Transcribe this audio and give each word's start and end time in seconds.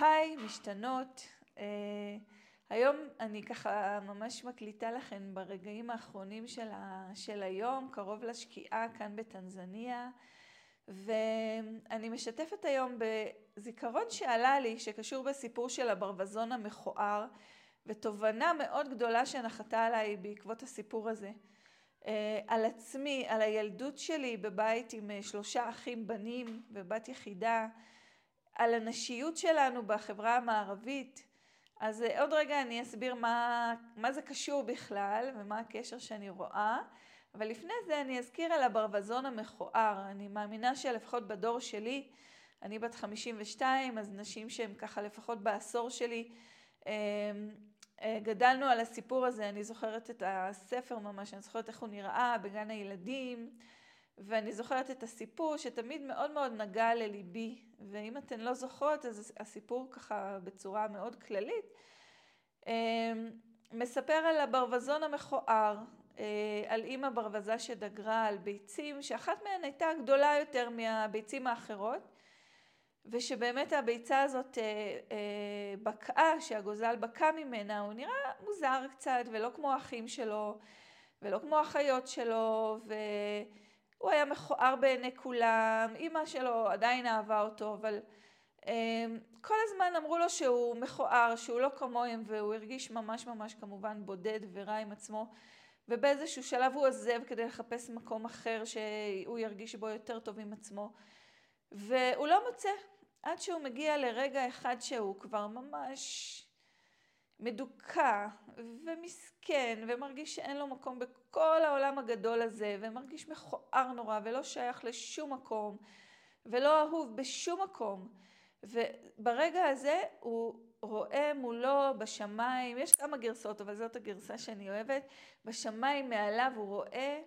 היי, 0.00 0.36
משתנות. 0.36 1.28
Uh, 1.56 1.60
היום 2.70 2.96
אני 3.20 3.42
ככה 3.42 4.00
ממש 4.00 4.44
מקליטה 4.44 4.92
לכם 4.92 5.34
ברגעים 5.34 5.90
האחרונים 5.90 6.48
של, 6.48 6.68
ה, 6.72 7.10
של 7.14 7.42
היום, 7.42 7.88
קרוב 7.92 8.24
לשקיעה 8.24 8.86
כאן 8.98 9.16
בטנזניה, 9.16 10.10
ואני 10.88 12.08
משתפת 12.08 12.64
היום 12.64 12.98
בזיכרון 12.98 14.04
שעלה 14.10 14.60
לי, 14.60 14.78
שקשור 14.78 15.24
בסיפור 15.24 15.68
של 15.68 15.88
הברווזון 15.88 16.52
המכוער, 16.52 17.26
ותובנה 17.86 18.52
מאוד 18.52 18.88
גדולה 18.88 19.26
שנחתה 19.26 19.84
עליי 19.84 20.16
בעקבות 20.16 20.62
הסיפור 20.62 21.08
הזה. 21.08 21.30
Uh, 22.02 22.06
על 22.48 22.64
עצמי, 22.64 23.26
על 23.28 23.40
הילדות 23.42 23.98
שלי 23.98 24.36
בבית 24.36 24.92
עם 24.92 25.10
uh, 25.10 25.26
שלושה 25.26 25.68
אחים 25.68 26.06
בנים 26.06 26.62
ובת 26.72 27.08
יחידה, 27.08 27.68
על 28.54 28.74
הנשיות 28.74 29.36
שלנו 29.36 29.86
בחברה 29.86 30.36
המערבית. 30.36 31.26
אז 31.80 32.02
אה, 32.02 32.20
עוד 32.20 32.32
רגע 32.32 32.62
אני 32.62 32.82
אסביר 32.82 33.14
מה, 33.14 33.74
מה 33.96 34.12
זה 34.12 34.22
קשור 34.22 34.62
בכלל 34.62 35.30
ומה 35.36 35.58
הקשר 35.58 35.98
שאני 35.98 36.30
רואה, 36.30 36.78
אבל 37.34 37.48
לפני 37.48 37.72
זה 37.86 38.00
אני 38.00 38.18
אזכיר 38.18 38.52
על 38.52 38.62
הברווזון 38.62 39.26
המכוער. 39.26 40.10
אני 40.10 40.28
מאמינה 40.28 40.76
שלפחות 40.76 41.28
בדור 41.28 41.58
שלי, 41.60 42.08
אני 42.62 42.78
בת 42.78 42.94
52, 42.94 43.98
אז 43.98 44.12
נשים 44.12 44.50
שהן 44.50 44.74
ככה 44.74 45.02
לפחות 45.02 45.42
בעשור 45.42 45.90
שלי, 45.90 46.28
אמ, 46.86 46.92
אה, 48.02 48.18
גדלנו 48.22 48.66
על 48.66 48.80
הסיפור 48.80 49.26
הזה, 49.26 49.48
אני 49.48 49.64
זוכרת 49.64 50.10
את 50.10 50.22
הספר 50.26 50.98
ממש, 50.98 51.34
אני 51.34 51.42
זוכרת 51.42 51.68
איך 51.68 51.78
הוא 51.78 51.88
נראה 51.88 52.38
בגן 52.38 52.70
הילדים. 52.70 53.50
ואני 54.18 54.52
זוכרת 54.52 54.90
את 54.90 55.02
הסיפור 55.02 55.56
שתמיד 55.56 56.02
מאוד 56.02 56.30
מאוד 56.30 56.52
נגע 56.52 56.94
לליבי, 56.94 57.58
ואם 57.90 58.16
אתן 58.16 58.40
לא 58.40 58.54
זוכרות, 58.54 59.04
אז 59.04 59.32
הסיפור 59.40 59.88
ככה 59.90 60.38
בצורה 60.44 60.88
מאוד 60.88 61.22
כללית, 61.22 61.64
אמ, 62.66 63.30
מספר 63.72 64.12
על 64.12 64.40
הברווזון 64.40 65.02
המכוער, 65.02 65.78
אה, 66.18 66.64
על 66.68 66.82
אימא 66.84 67.08
ברווזה 67.08 67.58
שדגרה 67.58 68.26
על 68.26 68.38
ביצים, 68.38 69.02
שאחת 69.02 69.42
מהן 69.42 69.64
הייתה 69.64 69.86
גדולה 70.02 70.36
יותר 70.40 70.70
מהביצים 70.70 71.46
האחרות, 71.46 72.02
ושבאמת 73.06 73.72
הביצה 73.72 74.22
הזאת 74.22 74.58
אה, 74.58 74.62
אה, 75.12 75.74
בקעה, 75.82 76.40
שהגוזל 76.40 76.96
בקע 76.96 77.30
ממנה, 77.32 77.80
הוא 77.80 77.92
נראה 77.92 78.32
מוזר 78.44 78.86
קצת, 78.90 79.24
ולא 79.32 79.50
כמו 79.54 79.72
האחים 79.72 80.08
שלו, 80.08 80.58
ולא 81.22 81.38
כמו 81.38 81.56
האחיות 81.56 82.08
שלו, 82.08 82.78
ו... 82.86 82.94
הוא 84.04 84.10
היה 84.10 84.24
מכוער 84.24 84.76
בעיני 84.76 85.16
כולם, 85.16 85.94
אימא 85.96 86.26
שלו 86.26 86.68
עדיין 86.68 87.06
אהבה 87.06 87.42
אותו, 87.42 87.74
אבל 87.74 87.98
um, 88.60 88.68
כל 89.40 89.54
הזמן 89.64 89.92
אמרו 89.96 90.18
לו 90.18 90.30
שהוא 90.30 90.76
מכוער, 90.76 91.36
שהוא 91.36 91.60
לא 91.60 91.70
כמוהם, 91.76 92.22
והוא 92.26 92.54
הרגיש 92.54 92.90
ממש 92.90 93.26
ממש 93.26 93.54
כמובן 93.54 94.06
בודד 94.06 94.40
ורע 94.52 94.76
עם 94.76 94.92
עצמו, 94.92 95.32
ובאיזשהו 95.88 96.42
שלב 96.42 96.72
הוא 96.74 96.86
עוזב 96.86 97.20
כדי 97.26 97.44
לחפש 97.44 97.90
מקום 97.90 98.24
אחר 98.24 98.62
שהוא 98.64 99.38
ירגיש 99.38 99.74
בו 99.74 99.88
יותר 99.88 100.18
טוב 100.20 100.38
עם 100.38 100.52
עצמו, 100.52 100.92
והוא 101.72 102.26
לא 102.26 102.50
מוצא, 102.50 102.70
עד 103.22 103.38
שהוא 103.38 103.60
מגיע 103.60 103.98
לרגע 103.98 104.48
אחד 104.48 104.76
שהוא 104.80 105.20
כבר 105.20 105.46
ממש 105.46 106.43
מדוכא 107.40 108.26
ומסכן 108.86 109.84
ומרגיש 109.88 110.34
שאין 110.34 110.56
לו 110.56 110.66
מקום 110.66 110.98
בכל 110.98 111.62
העולם 111.64 111.98
הגדול 111.98 112.42
הזה 112.42 112.76
ומרגיש 112.80 113.28
מכוער 113.28 113.92
נורא 113.92 114.20
ולא 114.24 114.42
שייך 114.42 114.84
לשום 114.84 115.32
מקום 115.32 115.78
ולא 116.46 116.80
אהוב 116.80 117.16
בשום 117.16 117.62
מקום. 117.62 118.08
וברגע 118.62 119.64
הזה 119.64 120.02
הוא 120.20 120.60
רואה 120.82 121.34
מולו 121.34 121.98
בשמיים, 121.98 122.78
יש 122.78 122.92
כמה 122.92 123.16
גרסאות 123.16 123.60
אבל 123.60 123.76
זאת 123.76 123.96
הגרסה 123.96 124.38
שאני 124.38 124.70
אוהבת, 124.70 125.02
בשמיים 125.44 126.08
מעליו 126.08 126.52
הוא 126.56 126.66
רואה 126.66 127.22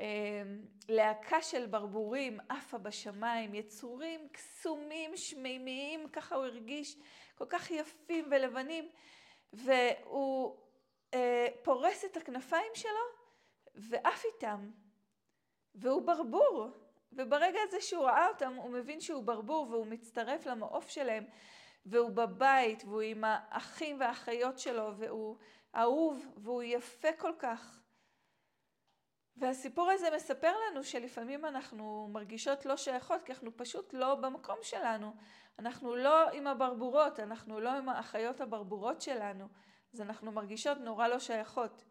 אה, 0.00 0.42
להקה 0.88 1.42
של 1.42 1.66
ברבורים 1.66 2.40
עפה 2.48 2.78
בשמיים, 2.78 3.54
יצורים 3.54 4.28
קסומים, 4.32 5.16
שמימיים, 5.16 6.08
ככה 6.08 6.34
הוא 6.34 6.44
הרגיש 6.44 6.96
כל 7.40 7.46
כך 7.48 7.70
יפים 7.70 8.28
ולבנים, 8.30 8.88
והוא 9.52 10.56
אה, 11.14 11.46
פורס 11.62 12.04
את 12.04 12.16
הכנפיים 12.16 12.72
שלו 12.74 13.06
ועף 13.74 14.24
איתם, 14.24 14.70
והוא 15.74 16.02
ברבור, 16.02 16.68
וברגע 17.12 17.58
הזה 17.68 17.80
שהוא 17.80 18.04
ראה 18.04 18.28
אותם 18.28 18.54
הוא 18.54 18.70
מבין 18.70 19.00
שהוא 19.00 19.24
ברבור 19.24 19.66
והוא 19.70 19.86
מצטרף 19.86 20.46
למעוף 20.46 20.88
שלהם, 20.88 21.24
והוא 21.86 22.10
בבית 22.10 22.84
והוא 22.84 23.00
עם 23.00 23.24
האחים 23.26 24.00
והאחיות 24.00 24.58
שלו 24.58 24.96
והוא 24.96 25.36
אהוב 25.76 26.26
והוא 26.36 26.62
יפה 26.62 27.12
כל 27.18 27.32
כך. 27.38 27.79
והסיפור 29.40 29.90
הזה 29.90 30.08
מספר 30.16 30.52
לנו 30.66 30.84
שלפעמים 30.84 31.44
אנחנו 31.44 32.08
מרגישות 32.12 32.66
לא 32.66 32.76
שייכות 32.76 33.22
כי 33.22 33.32
אנחנו 33.32 33.56
פשוט 33.56 33.94
לא 33.94 34.14
במקום 34.14 34.56
שלנו. 34.62 35.12
אנחנו 35.58 35.96
לא 35.96 36.30
עם 36.30 36.46
הברבורות, 36.46 37.20
אנחנו 37.20 37.60
לא 37.60 37.70
עם 37.70 37.88
האחיות 37.88 38.40
הברבורות 38.40 39.00
שלנו, 39.00 39.48
אז 39.94 40.00
אנחנו 40.00 40.32
מרגישות 40.32 40.78
נורא 40.78 41.08
לא 41.08 41.18
שייכות. 41.18 41.84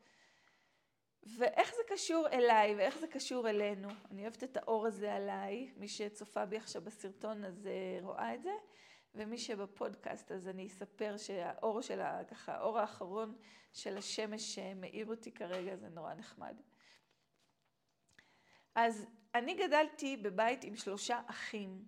ואיך 1.38 1.72
זה 1.72 1.82
קשור 1.88 2.28
אליי 2.28 2.76
ואיך 2.76 2.98
זה 2.98 3.08
קשור 3.08 3.50
אלינו? 3.50 3.90
אני 4.12 4.22
אוהבת 4.22 4.44
את 4.44 4.58
האור 4.58 4.88
הזה 4.88 5.14
עליי, 5.14 5.74
מי 5.78 5.88
שצופה 5.88 6.46
בי 6.46 6.58
עכשיו 6.58 6.81
בסרטון 6.81 7.46
אז 7.46 7.68
אה, 7.68 8.00
רואה 8.02 8.36
את 8.36 8.44
זה, 8.44 8.54
ומי 9.16 9.38
שבפודקאסט 9.38 10.31
אז 10.31 10.48
אני 10.48 10.68
אספר 10.68 11.18
שהאור 11.18 11.81
של 11.81 12.02
ה... 12.02 12.24
ככה, 12.24 12.54
האור 12.54 12.80
האחרון 12.80 13.36
של 13.74 13.98
השמש 13.98 14.60
מאיר 14.60 15.08
אותי 15.08 15.31
כרגע, 15.31 15.76
זה 15.76 15.90
נורא 15.90 16.14
נחמד. 16.14 16.56
אז 18.79 19.06
אני 19.35 19.53
גדלתי 19.53 20.17
בבית 20.17 20.63
עם 20.63 20.75
שלושה 20.75 21.22
אחים, 21.25 21.84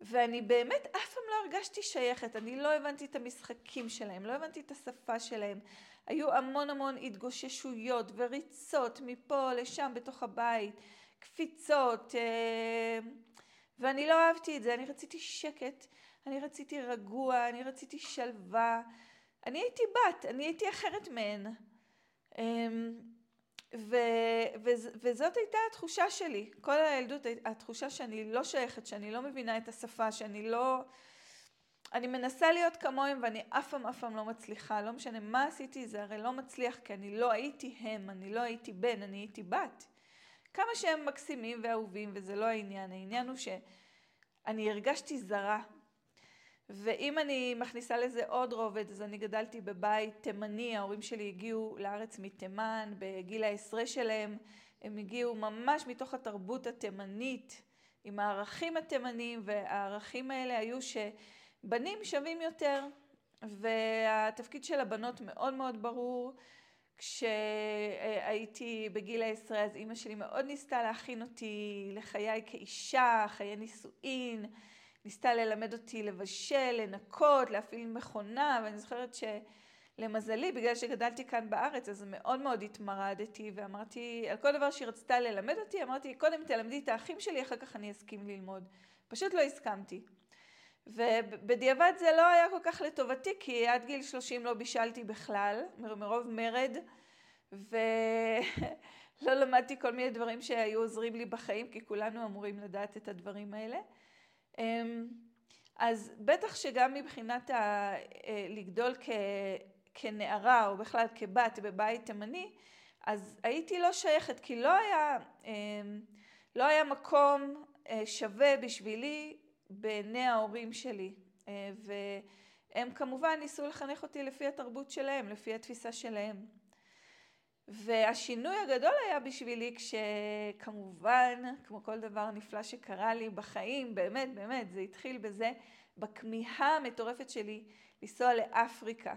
ואני 0.00 0.42
באמת 0.42 0.86
אף 0.96 1.14
פעם 1.14 1.22
לא 1.28 1.34
הרגשתי 1.44 1.82
שייכת, 1.82 2.36
אני 2.36 2.56
לא 2.56 2.72
הבנתי 2.72 3.04
את 3.04 3.16
המשחקים 3.16 3.88
שלהם, 3.88 4.26
לא 4.26 4.32
הבנתי 4.32 4.60
את 4.60 4.70
השפה 4.70 5.20
שלהם. 5.20 5.60
היו 6.06 6.32
המון 6.32 6.70
המון 6.70 6.96
התגוששויות 6.96 8.12
וריצות 8.16 9.00
מפה 9.00 9.52
לשם 9.52 9.92
בתוך 9.94 10.22
הבית, 10.22 10.74
קפיצות, 11.18 12.14
אה, 12.14 12.98
ואני 13.78 14.06
לא 14.06 14.14
אהבתי 14.14 14.56
את 14.56 14.62
זה, 14.62 14.74
אני 14.74 14.86
רציתי 14.86 15.18
שקט, 15.18 15.86
אני 16.26 16.40
רציתי 16.40 16.80
רגוע, 16.82 17.48
אני 17.48 17.62
רציתי 17.62 17.98
שלווה. 17.98 18.82
אני 19.46 19.60
הייתי 19.60 19.82
בת, 19.94 20.26
אני 20.26 20.44
הייתי 20.44 20.68
אחרת 20.68 21.08
מהן. 21.08 21.46
ו, 23.76 23.96
ו, 24.64 24.70
וזאת 25.02 25.36
הייתה 25.36 25.58
התחושה 25.70 26.10
שלי, 26.10 26.50
כל 26.60 26.78
הילדות, 26.78 27.26
התחושה 27.44 27.90
שאני 27.90 28.32
לא 28.32 28.44
שייכת, 28.44 28.86
שאני 28.86 29.10
לא 29.10 29.22
מבינה 29.22 29.56
את 29.56 29.68
השפה, 29.68 30.12
שאני 30.12 30.50
לא... 30.50 30.84
אני 31.94 32.06
מנסה 32.06 32.52
להיות 32.52 32.76
כמוהם 32.76 33.20
ואני 33.22 33.42
אף 33.48 33.70
פעם 33.70 33.86
אף 33.86 33.98
פעם 33.98 34.16
לא 34.16 34.24
מצליחה, 34.24 34.82
לא 34.82 34.92
משנה 34.92 35.20
מה 35.20 35.44
עשיתי, 35.44 35.86
זה 35.86 36.02
הרי 36.02 36.18
לא 36.18 36.32
מצליח 36.32 36.78
כי 36.84 36.94
אני 36.94 37.16
לא 37.16 37.32
הייתי 37.32 37.76
הם, 37.80 38.10
אני 38.10 38.34
לא 38.34 38.40
הייתי 38.40 38.72
בן, 38.72 39.02
אני 39.02 39.16
הייתי 39.16 39.42
בת. 39.42 39.86
כמה 40.54 40.74
שהם 40.74 41.06
מקסימים 41.06 41.60
ואהובים 41.62 42.10
וזה 42.14 42.36
לא 42.36 42.44
העניין, 42.44 42.92
העניין 42.92 43.28
הוא 43.28 43.36
שאני 43.36 44.70
הרגשתי 44.70 45.18
זרה 45.18 45.62
ואם 46.70 47.18
אני 47.18 47.54
מכניסה 47.54 47.96
לזה 47.96 48.26
עוד 48.26 48.52
רובד, 48.52 48.90
אז 48.90 49.02
אני 49.02 49.18
גדלתי 49.18 49.60
בבית 49.60 50.14
תימני, 50.20 50.76
ההורים 50.76 51.02
שלי 51.02 51.28
הגיעו 51.28 51.76
לארץ 51.78 52.18
מתימן 52.18 52.94
בגיל 52.98 53.44
העשרה 53.44 53.86
שלהם, 53.86 54.38
הם 54.82 54.98
הגיעו 54.98 55.34
ממש 55.34 55.86
מתוך 55.86 56.14
התרבות 56.14 56.66
התימנית, 56.66 57.62
עם 58.04 58.18
הערכים 58.18 58.76
התימניים, 58.76 59.40
והערכים 59.44 60.30
האלה 60.30 60.58
היו 60.58 60.78
שבנים 60.82 61.98
שווים 62.02 62.40
יותר, 62.40 62.86
והתפקיד 63.42 64.64
של 64.64 64.80
הבנות 64.80 65.20
מאוד 65.20 65.54
מאוד 65.54 65.82
ברור. 65.82 66.32
כשהייתי 66.98 68.88
בגיל 68.92 69.22
העשרה, 69.22 69.64
אז 69.64 69.76
אימא 69.76 69.94
שלי 69.94 70.14
מאוד 70.14 70.44
ניסתה 70.44 70.82
להכין 70.82 71.22
אותי 71.22 71.90
לחיי 71.94 72.42
כאישה, 72.46 73.26
חיי 73.28 73.56
נישואין. 73.56 74.46
ניסתה 75.04 75.34
ללמד 75.34 75.72
אותי 75.72 76.02
לבשל, 76.02 76.70
לנקות, 76.72 77.50
להפעיל 77.50 77.86
מכונה, 77.86 78.60
ואני 78.64 78.78
זוכרת 78.78 79.16
שלמזלי, 79.98 80.52
בגלל 80.52 80.74
שגדלתי 80.74 81.26
כאן 81.26 81.50
בארץ, 81.50 81.88
אז 81.88 82.04
מאוד 82.06 82.40
מאוד 82.40 82.62
התמרדתי, 82.62 83.50
ואמרתי, 83.54 84.26
על 84.30 84.36
כל 84.36 84.52
דבר 84.52 84.70
שהיא 84.70 84.88
רצתה 84.88 85.20
ללמד 85.20 85.56
אותי, 85.58 85.82
אמרתי, 85.82 86.14
קודם 86.14 86.44
תלמדי 86.44 86.78
את 86.78 86.88
האחים 86.88 87.20
שלי, 87.20 87.42
אחר 87.42 87.56
כך 87.56 87.76
אני 87.76 87.90
אסכים 87.90 88.28
ללמוד. 88.28 88.68
פשוט 89.08 89.34
לא 89.34 89.40
הסכמתי. 89.40 90.02
ובדיעבד 90.86 91.92
זה 91.98 92.10
לא 92.16 92.26
היה 92.26 92.50
כל 92.50 92.58
כך 92.62 92.80
לטובתי, 92.80 93.30
כי 93.40 93.66
עד 93.66 93.84
גיל 93.84 94.02
30 94.02 94.44
לא 94.44 94.54
בישלתי 94.54 95.04
בכלל, 95.04 95.62
מרוב 95.78 96.26
מרד, 96.26 96.76
ולא 97.52 99.34
למדתי 99.40 99.78
כל 99.78 99.92
מיני 99.92 100.10
דברים 100.10 100.42
שהיו 100.42 100.80
עוזרים 100.80 101.14
לי 101.14 101.26
בחיים, 101.26 101.68
כי 101.68 101.86
כולנו 101.86 102.24
אמורים 102.24 102.58
לדעת 102.58 102.96
את 102.96 103.08
הדברים 103.08 103.54
האלה. 103.54 103.78
אמ, 104.58 105.08
אז 105.76 106.12
בטח 106.18 106.54
שגם 106.54 106.94
מבחינת 106.94 107.50
ה... 107.50 107.54
אה, 108.26 108.46
לגדול 108.48 108.94
כ... 109.00 109.10
כנערה 109.94 110.66
או 110.66 110.76
בכלל 110.76 111.06
כבת 111.14 111.58
בבית 111.62 112.06
תימני, 112.06 112.52
אז 113.06 113.40
הייתי 113.42 113.78
לא 113.78 113.92
שייכת 113.92 114.40
כי 114.40 114.56
לא 114.56 114.72
היה, 114.72 115.18
אמ, 115.44 116.00
לא 116.56 116.64
היה 116.64 116.84
מקום 116.84 117.64
אה, 117.88 118.06
שווה 118.06 118.56
בשבילי 118.56 119.36
בעיני 119.70 120.22
ההורים 120.22 120.72
שלי. 120.72 121.14
אה, 121.48 121.70
והם 122.74 122.94
כמובן 122.94 123.38
ניסו 123.40 123.66
לחנך 123.66 124.02
אותי 124.02 124.22
לפי 124.22 124.46
התרבות 124.46 124.90
שלהם, 124.90 125.28
לפי 125.28 125.54
התפיסה 125.54 125.92
שלהם. 125.92 126.36
והשינוי 127.68 128.56
הגדול 128.56 128.92
היה 129.06 129.20
בשבילי 129.20 129.74
כשכמובן, 129.76 131.42
כמו 131.64 131.82
כל 131.82 132.00
דבר 132.00 132.30
נפלא 132.30 132.62
שקרה 132.62 133.14
לי 133.14 133.30
בחיים, 133.30 133.94
באמת, 133.94 134.34
באמת, 134.34 134.70
זה 134.70 134.80
התחיל 134.80 135.18
בזה, 135.18 135.52
בכמיהה 135.96 136.76
המטורפת 136.76 137.30
שלי 137.30 137.64
לנסוע 138.02 138.34
לאפריקה. 138.34 139.14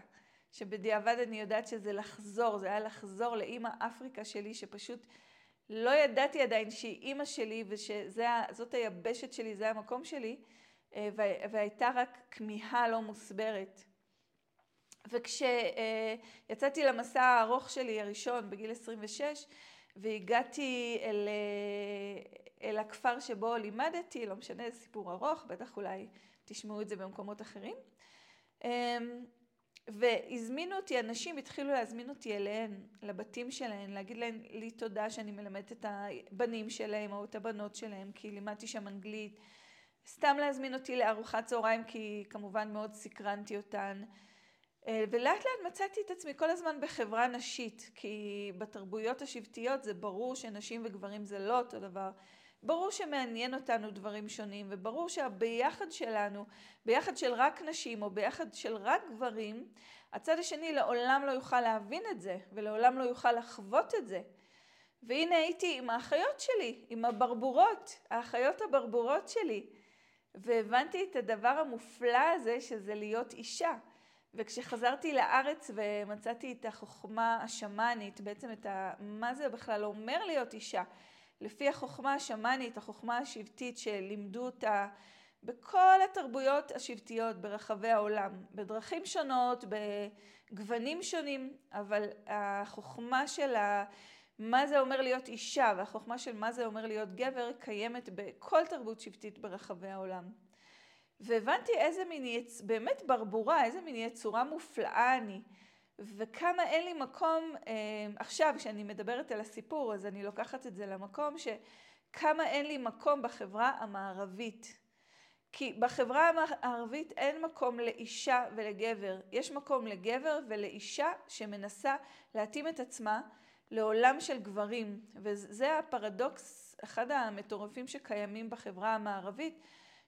שבדיעבד 0.51 1.15
אני 1.23 1.39
יודעת 1.39 1.67
שזה 1.67 1.93
לחזור, 1.93 2.57
זה 2.57 2.67
היה 2.67 2.79
לחזור 2.79 3.35
לאימא 3.35 3.69
אפריקה 3.79 4.25
שלי, 4.25 4.53
שפשוט 4.53 5.05
לא 5.69 5.89
ידעתי 5.89 6.41
עדיין 6.41 6.71
שהיא 6.71 7.01
אימא 7.01 7.25
שלי 7.25 7.63
ושזאת 7.67 8.73
היבשת 8.73 9.33
שלי, 9.33 9.55
זה 9.55 9.69
המקום 9.69 10.05
שלי, 10.05 10.37
אה, 10.95 11.09
והייתה 11.51 11.91
רק 11.95 12.17
כמיהה 12.31 12.87
לא 12.87 13.01
מוסברת. 13.01 13.83
וכשיצאתי 15.09 16.83
למסע 16.83 17.21
הארוך 17.21 17.69
שלי 17.69 18.01
הראשון 18.01 18.49
בגיל 18.49 18.71
26 18.71 19.45
והגעתי 19.95 20.99
אל, 21.01 21.27
אה, 21.27 22.69
אל 22.69 22.77
הכפר 22.77 23.19
שבו 23.19 23.55
לימדתי, 23.55 24.25
לא 24.25 24.35
משנה, 24.35 24.69
זה 24.69 24.79
סיפור 24.79 25.11
ארוך, 25.11 25.45
בטח 25.47 25.77
אולי 25.77 26.07
תשמעו 26.45 26.81
את 26.81 26.89
זה 26.89 26.95
במקומות 26.95 27.41
אחרים. 27.41 27.75
אמ, 28.63 29.25
והזמינו 29.87 30.75
אותי, 30.75 30.99
אנשים 30.99 31.37
התחילו 31.37 31.69
להזמין 31.69 32.09
אותי 32.09 32.35
אליהן, 32.35 32.83
לבתים 33.01 33.51
שלהן, 33.51 33.91
להגיד 33.91 34.17
להן 34.17 34.41
לי 34.49 34.71
תודה 34.71 35.09
שאני 35.09 35.31
מלמדת 35.31 35.71
את 35.71 35.85
הבנים 35.87 36.69
שלהם 36.69 37.11
או 37.11 37.23
את 37.23 37.35
הבנות 37.35 37.75
שלהם, 37.75 38.11
כי 38.11 38.31
לימדתי 38.31 38.67
שם 38.67 38.87
אנגלית. 38.87 39.39
סתם 40.07 40.37
להזמין 40.39 40.73
אותי 40.73 40.95
לארוחת 40.95 41.45
צהריים, 41.45 41.83
כי 41.83 42.23
כמובן 42.29 42.73
מאוד 42.73 42.93
סקרנתי 42.93 43.57
אותן. 43.57 44.03
אה, 44.87 45.03
ולאט 45.11 45.45
לאט 45.45 45.71
מצאתי 45.71 46.01
את 46.05 46.11
עצמי 46.11 46.33
כל 46.35 46.49
הזמן 46.49 46.81
בחברה 46.81 47.27
נשית, 47.27 47.91
כי 47.95 48.51
בתרבויות 48.57 49.21
השבטיות 49.21 49.83
זה 49.83 49.93
ברור 49.93 50.35
שנשים 50.35 50.81
וגברים 50.85 51.25
זה 51.25 51.39
לא 51.39 51.59
אותו 51.59 51.79
דבר. 51.79 52.11
ברור 52.63 52.91
שמעניין 52.91 53.53
אותנו 53.53 53.91
דברים 53.91 54.29
שונים, 54.29 54.67
וברור 54.69 55.09
שהביחד 55.09 55.91
שלנו, 55.91 56.45
ביחד 56.85 57.17
של 57.17 57.33
רק 57.33 57.61
נשים 57.61 58.01
או 58.01 58.09
ביחד 58.09 58.53
של 58.53 58.75
רק 58.75 59.01
גברים, 59.11 59.67
הצד 60.13 60.39
השני 60.39 60.71
לעולם 60.71 61.23
לא 61.25 61.31
יוכל 61.31 61.61
להבין 61.61 62.03
את 62.11 62.21
זה, 62.21 62.37
ולעולם 62.51 62.97
לא 62.97 63.03
יוכל 63.03 63.31
לחוות 63.31 63.95
את 63.95 64.07
זה. 64.07 64.21
והנה 65.03 65.35
הייתי 65.35 65.77
עם 65.77 65.89
האחיות 65.89 66.39
שלי, 66.39 66.85
עם 66.89 67.05
הברבורות, 67.05 67.99
האחיות 68.09 68.61
הברבורות 68.61 69.29
שלי, 69.29 69.69
והבנתי 70.35 71.07
את 71.11 71.15
הדבר 71.15 71.47
המופלא 71.47 72.17
הזה 72.35 72.61
שזה 72.61 72.95
להיות 72.95 73.33
אישה. 73.33 73.77
וכשחזרתי 74.35 75.13
לארץ 75.13 75.71
ומצאתי 75.75 76.51
את 76.51 76.65
החוכמה 76.65 77.39
השמאנית, 77.43 78.21
בעצם 78.21 78.51
את 78.51 78.65
ה... 78.65 78.93
מה 78.99 79.33
זה 79.33 79.49
בכלל 79.49 79.83
אומר 79.83 80.25
להיות 80.25 80.53
אישה, 80.53 80.83
לפי 81.41 81.69
החוכמה 81.69 82.13
השמאנית, 82.13 82.77
החוכמה 82.77 83.17
השבטית 83.17 83.77
שלימדו 83.77 84.45
אותה 84.45 84.87
בכל 85.43 86.01
התרבויות 86.11 86.71
השבטיות 86.71 87.35
ברחבי 87.41 87.89
העולם, 87.89 88.31
בדרכים 88.51 89.05
שונות, 89.05 89.63
בגוונים 90.51 91.03
שונים, 91.03 91.57
אבל 91.73 92.03
החוכמה 92.27 93.27
של 93.27 93.55
ה... 93.55 93.85
מה 94.39 94.67
זה 94.67 94.79
אומר 94.79 95.01
להיות 95.01 95.27
אישה 95.27 95.73
והחוכמה 95.77 96.17
של 96.17 96.37
מה 96.37 96.51
זה 96.51 96.65
אומר 96.65 96.85
להיות 96.85 97.15
גבר 97.15 97.51
קיימת 97.59 98.09
בכל 98.15 98.65
תרבות 98.65 98.99
שבטית 98.99 99.39
ברחבי 99.39 99.87
העולם. 99.87 100.44
והבנתי 101.19 101.71
איזה 101.77 102.05
מין, 102.05 102.25
יצ... 102.25 102.61
באמת 102.61 103.03
ברבורה, 103.05 103.63
איזה 103.63 103.81
מין 103.81 103.95
יצורה 103.95 104.43
מופלאה 104.43 105.17
אני. 105.17 105.41
וכמה 105.99 106.63
אין 106.63 106.85
לי 106.85 106.93
מקום, 106.93 107.55
אה, 107.67 107.73
עכשיו 108.19 108.53
כשאני 108.57 108.83
מדברת 108.83 109.31
על 109.31 109.39
הסיפור 109.39 109.93
אז 109.93 110.05
אני 110.05 110.23
לוקחת 110.23 110.67
את 110.67 110.75
זה 110.75 110.85
למקום 110.85 111.35
שכמה 111.37 112.47
אין 112.47 112.65
לי 112.65 112.77
מקום 112.77 113.21
בחברה 113.21 113.69
המערבית. 113.69 114.77
כי 115.51 115.73
בחברה 115.73 116.29
המערבית 116.29 117.11
אין 117.11 117.41
מקום 117.41 117.79
לאישה 117.79 118.45
ולגבר, 118.55 119.19
יש 119.31 119.51
מקום 119.51 119.87
לגבר 119.87 120.39
ולאישה 120.49 121.11
שמנסה 121.27 121.95
להתאים 122.35 122.67
את 122.67 122.79
עצמה 122.79 123.21
לעולם 123.71 124.19
של 124.19 124.39
גברים, 124.39 125.01
וזה 125.15 125.79
הפרדוקס, 125.79 126.75
אחד 126.83 127.11
המטורפים 127.11 127.87
שקיימים 127.87 128.49
בחברה 128.49 128.95
המערבית, 128.95 129.59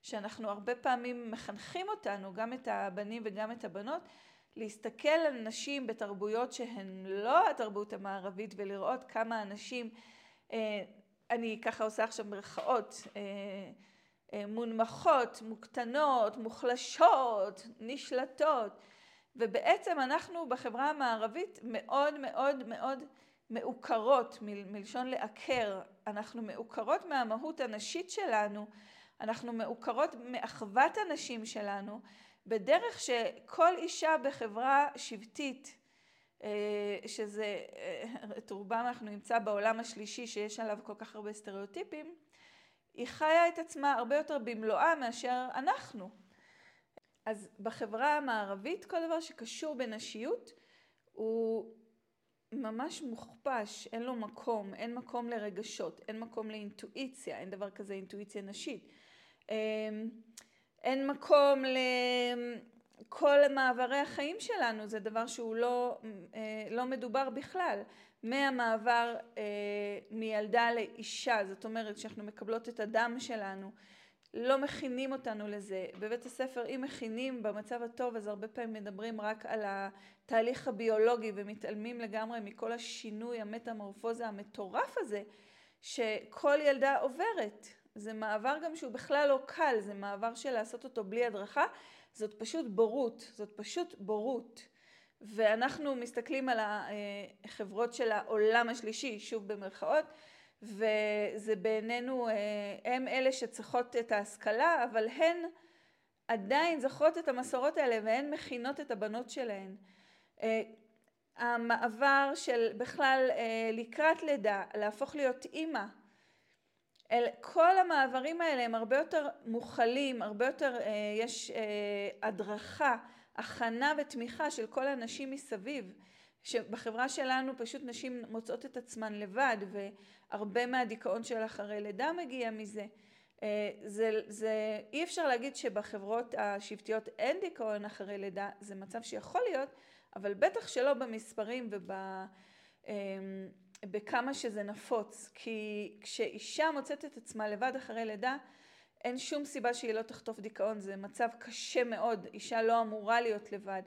שאנחנו 0.01 0.49
הרבה 0.49 0.75
פעמים 0.75 1.31
מחנכים 1.31 1.89
אותנו, 1.89 2.33
גם 2.33 2.53
את 2.53 2.67
הבנים 2.67 3.21
וגם 3.25 3.51
את 3.51 3.65
הבנות, 3.65 4.01
להסתכל 4.55 5.07
על 5.09 5.33
נשים 5.33 5.87
בתרבויות 5.87 6.53
שהן 6.53 7.05
לא 7.05 7.49
התרבות 7.49 7.93
המערבית 7.93 8.53
ולראות 8.57 9.03
כמה 9.03 9.41
אנשים, 9.41 9.89
אה, 10.53 10.83
אני 11.31 11.61
ככה 11.61 11.83
עושה 11.83 12.03
עכשיו 12.03 12.25
מרכאות, 12.25 13.03
אה, 13.15 13.21
אה, 14.33 14.47
מונמכות, 14.47 15.41
מוקטנות, 15.41 16.37
מוחלשות, 16.37 17.67
נשלטות, 17.79 18.71
ובעצם 19.35 19.99
אנחנו 19.99 20.49
בחברה 20.49 20.89
המערבית 20.89 21.59
מאוד 21.63 22.19
מאוד 22.19 22.67
מאוד 22.67 23.03
מעוקרות, 23.49 24.37
מלשון 24.41 25.07
לעקר, 25.07 25.81
אנחנו 26.07 26.41
מעוקרות 26.41 27.05
מהמהות 27.05 27.59
הנשית 27.59 28.09
שלנו, 28.09 28.67
אנחנו 29.21 29.53
מעוקרות 29.53 30.15
מאחוות 30.23 30.97
הנשים 30.97 31.45
שלנו, 31.45 32.01
בדרך 32.47 32.99
שכל 32.99 33.75
אישה 33.77 34.15
בחברה 34.23 34.87
שבטית, 34.95 35.77
אה, 36.43 36.97
שזה, 37.07 37.65
אה, 37.75 38.03
את 38.37 38.51
רובם 38.51 38.83
אנחנו 38.87 39.09
נמצא 39.11 39.39
בעולם 39.39 39.79
השלישי 39.79 40.27
שיש 40.27 40.59
עליו 40.59 40.79
כל 40.83 40.93
כך 40.97 41.15
הרבה 41.15 41.33
סטריאוטיפים, 41.33 42.15
היא 42.93 43.07
חיה 43.07 43.47
את 43.47 43.59
עצמה 43.59 43.93
הרבה 43.93 44.15
יותר 44.15 44.37
במלואה 44.37 44.95
מאשר 44.95 45.47
אנחנו. 45.55 46.09
אז 47.25 47.49
בחברה 47.59 48.17
המערבית 48.17 48.85
כל 48.85 48.97
דבר 49.05 49.19
שקשור 49.19 49.75
בנשיות 49.75 50.51
הוא 51.13 51.75
ממש 52.51 53.01
מוכפש, 53.01 53.87
אין 53.87 54.03
לו 54.03 54.15
מקום, 54.15 54.73
אין 54.73 54.95
מקום 54.95 55.29
לרגשות, 55.29 56.01
אין 56.07 56.19
מקום 56.19 56.49
לאינטואיציה, 56.49 57.39
אין 57.39 57.49
דבר 57.49 57.69
כזה 57.69 57.93
אינטואיציה 57.93 58.41
נשית. 58.41 58.87
אמ, 59.49 60.09
אין 60.83 61.07
מקום 61.07 61.63
לכל 63.01 63.39
מעברי 63.55 63.97
החיים 63.97 64.35
שלנו, 64.39 64.87
זה 64.87 64.99
דבר 64.99 65.27
שהוא 65.27 65.55
לא, 65.55 65.97
אה, 66.35 66.67
לא 66.71 66.85
מדובר 66.85 67.29
בכלל. 67.29 67.81
מהמעבר 68.23 69.15
אה, 69.37 69.43
מילדה 70.11 70.71
לאישה, 70.71 71.39
זאת 71.47 71.65
אומרת 71.65 71.97
שאנחנו 71.97 72.23
מקבלות 72.23 72.69
את 72.69 72.79
הדם 72.79 73.15
שלנו, 73.19 73.71
לא 74.33 74.57
מכינים 74.57 75.11
אותנו 75.11 75.47
לזה. 75.47 75.85
בבית 75.99 76.25
הספר 76.25 76.65
אם 76.65 76.81
מכינים 76.83 77.43
במצב 77.43 77.83
הטוב 77.83 78.15
אז 78.15 78.27
הרבה 78.27 78.47
פעמים 78.47 78.73
מדברים 78.73 79.21
רק 79.21 79.45
על 79.45 79.63
התהליך 79.65 80.67
הביולוגי 80.67 81.31
ומתעלמים 81.35 81.99
לגמרי 82.01 82.39
מכל 82.39 82.71
השינוי, 82.71 83.41
המטמורפוזה 83.41 84.27
המטורף 84.27 84.97
הזה 84.97 85.23
שכל 85.81 86.57
ילדה 86.61 86.97
עוברת. 86.97 87.67
זה 87.97 88.13
מעבר 88.13 88.57
גם 88.63 88.75
שהוא 88.75 88.91
בכלל 88.91 89.29
לא 89.29 89.39
קל, 89.45 89.75
זה 89.79 89.93
מעבר 89.93 90.35
של 90.35 90.51
לעשות 90.51 90.83
אותו 90.83 91.03
בלי 91.03 91.25
הדרכה, 91.25 91.65
זאת 92.13 92.33
פשוט 92.33 92.65
בורות, 92.69 93.19
זאת 93.19 93.51
פשוט 93.55 93.95
בורות. 93.97 94.61
ואנחנו 95.21 95.95
מסתכלים 95.95 96.49
על 96.49 96.59
החברות 97.45 97.93
של 97.93 98.11
העולם 98.11 98.69
השלישי, 98.69 99.19
שוב 99.19 99.47
במרכאות, 99.47 100.05
וזה 100.61 101.55
בעינינו, 101.55 102.29
אה, 102.29 102.33
הם 102.85 103.07
אלה 103.07 103.31
שצריכות 103.31 103.95
את 103.95 104.11
ההשכלה, 104.11 104.83
אבל 104.83 105.07
הן 105.07 105.37
עדיין 106.27 106.79
זוכרות 106.79 107.17
את 107.17 107.27
המסורות 107.27 107.77
האלה 107.77 107.99
והן 108.03 108.33
מכינות 108.33 108.79
את 108.79 108.91
הבנות 108.91 109.29
שלהן. 109.29 109.75
אה, 110.41 110.61
המעבר 111.37 112.31
של 112.35 112.73
בכלל 112.77 113.27
אה, 113.31 113.69
לקראת 113.73 114.23
לידה, 114.23 114.63
להפוך 114.75 115.15
להיות 115.15 115.45
אימא, 115.45 115.85
אל, 117.11 117.25
כל 117.41 117.77
המעברים 117.77 118.41
האלה 118.41 118.65
הם 118.65 118.75
הרבה 118.75 118.97
יותר 118.97 119.27
מוכלים, 119.45 120.21
הרבה 120.21 120.45
יותר, 120.45 120.75
אה, 120.79 120.91
יש 121.19 121.51
אה, 121.51 122.09
הדרכה, 122.23 122.97
הכנה 123.35 123.93
ותמיכה 123.97 124.51
של 124.51 124.67
כל 124.67 124.87
הנשים 124.87 125.31
מסביב, 125.31 125.93
שבחברה 126.43 127.09
שלנו 127.09 127.57
פשוט 127.57 127.81
נשים 127.85 128.23
מוצאות 128.29 128.65
את 128.65 128.77
עצמן 128.77 129.13
לבד 129.13 129.57
והרבה 129.71 130.65
מהדיכאון 130.65 131.23
של 131.23 131.45
אחרי 131.45 131.81
לידה 131.81 132.11
מגיע 132.13 132.51
מזה. 132.51 132.85
זה, 133.85 134.11
זה, 134.27 134.81
אי 134.93 135.03
אפשר 135.03 135.27
להגיד 135.27 135.55
שבחברות 135.55 136.35
השבטיות 136.37 137.07
אין 137.19 137.37
דיכאון 137.41 137.85
אחרי 137.85 138.17
לידה, 138.17 138.49
זה 138.59 138.75
מצב 138.75 139.01
שיכול 139.01 139.41
להיות, 139.49 139.69
אבל 140.15 140.33
בטח 140.33 140.67
שלא 140.67 140.93
במספרים 140.93 141.69
ובכמה 143.85 144.33
שזה 144.33 144.63
נפוץ. 144.63 145.29
כי 145.33 145.91
כשאישה 146.01 146.71
מוצאת 146.71 147.05
את 147.05 147.17
עצמה 147.17 147.47
לבד 147.47 147.73
אחרי 147.75 148.05
לידה, 148.05 148.37
אין 149.03 149.17
שום 149.17 149.45
סיבה 149.45 149.73
שהיא 149.73 149.93
לא 149.93 150.01
תחטוף 150.01 150.39
דיכאון, 150.39 150.79
זה 150.79 150.95
מצב 150.95 151.29
קשה 151.39 151.83
מאוד, 151.83 152.27
אישה 152.33 152.61
לא 152.61 152.81
אמורה 152.81 153.21
להיות 153.21 153.51
לבד. 153.51 153.81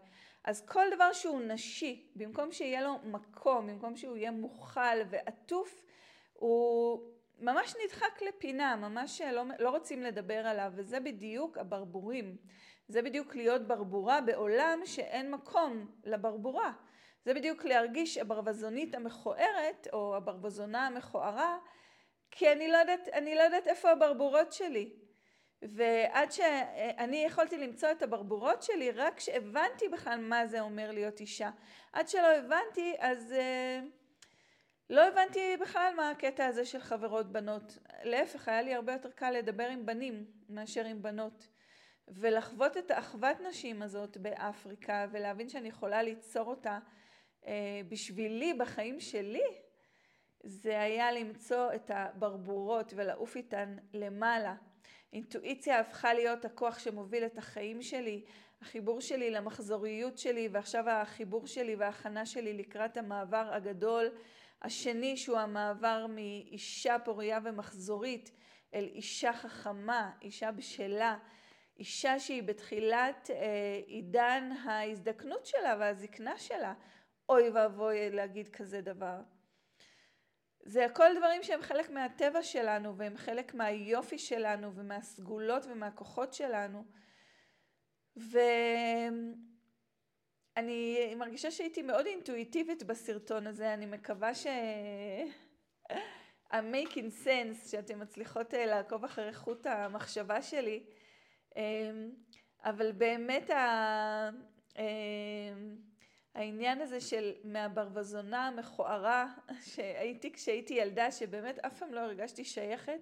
אז 0.45 0.67
כל 0.67 0.87
דבר 0.95 1.13
שהוא 1.13 1.41
נשי, 1.41 2.11
במקום 2.17 2.53
שיהיה 2.53 2.83
לו 2.83 2.99
מקום, 3.05 3.67
במקום 3.67 3.97
שהוא 3.97 4.17
יהיה 4.17 4.31
מוכל 4.31 4.97
ועטוף, 5.11 5.85
הוא 6.33 7.01
ממש 7.39 7.75
נדחק 7.85 8.23
לפינה, 8.29 8.77
ממש 8.77 9.21
לא, 9.21 9.45
לא 9.59 9.71
רוצים 9.71 10.03
לדבר 10.03 10.47
עליו, 10.47 10.73
וזה 10.75 11.01
בדיוק 11.01 11.59
הברבורים. 11.59 12.37
זה 12.89 13.03
בדיוק 13.03 13.37
להיות 13.37 13.67
ברבורה 13.67 14.21
בעולם 14.21 14.81
שאין 14.85 15.31
מקום 15.31 15.91
לברבורה. 16.05 16.73
זה 17.25 17.35
בדיוק 17.35 17.65
להרגיש 17.65 18.19
הברווזונית 18.19 18.95
המכוערת, 18.95 19.89
או 19.93 20.17
הברווזונה 20.17 20.87
המכוערה, 20.87 21.59
כי 22.31 22.53
אני 22.53 22.69
לא 22.69 22.77
יודעת, 22.77 23.09
אני 23.09 23.35
לא 23.35 23.43
יודעת 23.43 23.67
איפה 23.67 23.91
הברבורות 23.91 24.53
שלי. 24.53 24.93
ועד 25.63 26.33
שאני 26.33 27.25
יכולתי 27.27 27.59
למצוא 27.59 27.91
את 27.91 28.03
הברבורות 28.03 28.63
שלי, 28.63 28.91
רק 28.91 29.17
כשהבנתי 29.17 29.89
בכלל 29.89 30.21
מה 30.21 30.47
זה 30.47 30.61
אומר 30.61 30.91
להיות 30.91 31.21
אישה. 31.21 31.51
עד 31.93 32.09
שלא 32.09 32.37
הבנתי, 32.37 32.95
אז 32.99 33.35
uh, 33.37 33.85
לא 34.91 35.09
הבנתי 35.09 35.57
בכלל 35.61 35.93
מה 35.97 36.11
הקטע 36.11 36.47
הזה 36.47 36.65
של 36.65 36.81
חברות 36.81 37.33
בנות. 37.33 37.79
להפך, 38.03 38.49
היה 38.49 38.63
לי 38.63 38.75
הרבה 38.75 38.93
יותר 38.93 39.11
קל 39.11 39.31
לדבר 39.31 39.69
עם 39.69 39.87
בנים 39.87 40.27
מאשר 40.49 40.85
עם 40.85 41.03
בנות. 41.03 41.49
ולחוות 42.09 42.77
את 42.77 42.91
האחוות 42.91 43.41
נשים 43.41 43.83
הזאת 43.83 44.17
באפריקה, 44.17 45.07
ולהבין 45.13 45.49
שאני 45.49 45.69
יכולה 45.69 46.03
ליצור 46.03 46.47
אותה 46.47 46.79
בשבילי, 47.89 48.55
בחיים 48.55 49.01
שלי, 49.01 49.45
זה 50.43 50.81
היה 50.81 51.13
למצוא 51.13 51.75
את 51.75 51.91
הברבורות 51.95 52.93
ולעוף 52.97 53.37
איתן 53.37 53.77
למעלה. 53.95 54.55
אינטואיציה 55.13 55.81
הפכה 55.81 56.15
להיות 56.15 56.45
הכוח 56.45 56.79
שמוביל 56.79 57.25
את 57.25 57.39
החיים 57.39 57.83
שלי, 57.83 58.25
החיבור 58.63 59.01
שלי 59.01 59.31
למחזוריות 59.31 60.19
שלי 60.19 60.49
ועכשיו 60.53 60.89
החיבור 60.89 61.47
שלי 61.47 61.75
וההכנה 61.75 62.27
שלי 62.27 62.53
לקראת 62.53 62.97
המעבר 62.97 63.49
הגדול 63.53 64.11
השני 64.63 65.17
שהוא 65.17 65.39
המעבר 65.39 66.07
מאישה 66.09 66.97
פוריה 67.05 67.39
ומחזורית 67.45 68.31
אל 68.75 68.85
אישה 68.85 69.33
חכמה, 69.33 70.11
אישה 70.23 70.51
בשלה, 70.51 71.17
אישה 71.79 72.19
שהיא 72.19 72.43
בתחילת 72.43 73.31
אה, 73.31 73.81
עידן 73.87 74.53
ההזדקנות 74.65 75.47
שלה 75.47 75.77
והזקנה 75.79 76.39
שלה. 76.39 76.75
אוי 77.31 77.51
ואבוי 77.51 78.11
להגיד 78.11 78.49
כזה 78.49 78.81
דבר. 78.81 79.21
זה 80.61 80.85
הכל 80.85 81.09
דברים 81.19 81.43
שהם 81.43 81.63
חלק 81.63 81.91
מהטבע 81.91 82.43
שלנו 82.43 82.97
והם 82.97 83.17
חלק 83.17 83.55
מהיופי 83.55 84.19
שלנו 84.19 84.75
ומהסגולות 84.75 85.67
ומהכוחות 85.67 86.35
שלנו. 86.35 86.85
ואני 90.57 91.15
מרגישה 91.17 91.51
שהייתי 91.51 91.83
מאוד 91.83 92.07
אינטואיטיבית 92.07 92.83
בסרטון 92.83 93.47
הזה, 93.47 93.75
אני 93.75 93.87
מקווה 93.87 94.35
ש... 94.35 94.47
ה-making 96.51 97.27
sense, 97.27 97.69
שאתן 97.71 98.03
מצליחות 98.03 98.55
אה, 98.55 98.67
לעקוב 98.67 99.05
אחרי 99.05 99.35
חוט 99.35 99.67
המחשבה 99.67 100.43
שלי, 100.43 100.85
אמ, 101.57 102.11
אבל 102.65 102.93
באמת 102.93 103.51
ה... 103.51 104.31
אמ, 106.37 106.41
העניין 106.41 106.81
הזה 106.81 107.01
של 107.01 107.33
מהברווזונה 107.45 108.47
המכוערה 108.47 109.27
שהייתי 109.75 110.33
כשהייתי 110.33 110.75
ילדה, 110.75 111.11
שבאמת 111.11 111.59
אף 111.59 111.79
פעם 111.79 111.95
לא 111.95 112.01
הרגשתי 112.01 112.45
שייכת, 112.45 113.01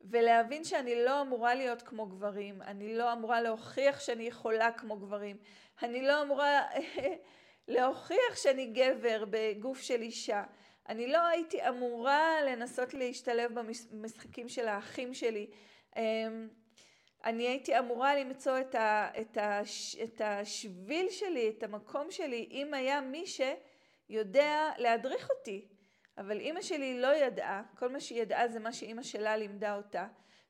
ולהבין 0.00 0.64
שאני 0.64 1.04
לא 1.04 1.22
אמורה 1.22 1.54
להיות 1.54 1.82
כמו 1.82 2.06
גברים, 2.06 2.62
אני 2.62 2.98
לא 2.98 3.12
אמורה 3.12 3.40
להוכיח 3.40 4.00
שאני 4.00 4.24
יכולה 4.24 4.72
כמו 4.72 4.96
גברים, 4.96 5.36
אני 5.82 6.06
לא 6.06 6.22
אמורה 6.22 6.62
להוכיח 7.68 8.36
שאני 8.36 8.66
גבר 8.66 9.24
בגוף 9.30 9.80
של 9.80 10.02
אישה, 10.02 10.44
אני 10.88 11.06
לא 11.06 11.26
הייתי 11.26 11.68
אמורה 11.68 12.42
לנסות 12.46 12.94
להשתלב 12.94 13.60
במשחקים 13.90 14.48
של 14.48 14.68
האחים 14.68 15.14
שלי. 15.14 15.46
אני 17.26 17.48
הייתי 17.48 17.78
אמורה 17.78 18.16
למצוא 18.16 18.60
את, 18.60 18.74
ה, 18.74 19.08
את, 19.20 19.36
ה, 19.36 19.60
את 20.04 20.20
השביל 20.24 21.10
שלי, 21.10 21.52
את 21.58 21.62
המקום 21.62 22.10
שלי, 22.10 22.48
אם 22.50 22.74
היה 22.74 23.00
מי 23.00 23.24
שיודע 23.26 24.70
להדריך 24.78 25.30
אותי. 25.30 25.68
אבל 26.18 26.40
אימא 26.40 26.62
שלי 26.62 27.00
לא 27.00 27.14
ידעה, 27.14 27.62
כל 27.78 27.88
מה 27.88 28.00
שהיא 28.00 28.22
ידעה 28.22 28.48
זה 28.48 28.58
מה 28.58 28.72
שאימא 28.72 29.02
שלה 29.02 29.36
לימדה 29.36 29.76
אותה, 29.76 30.06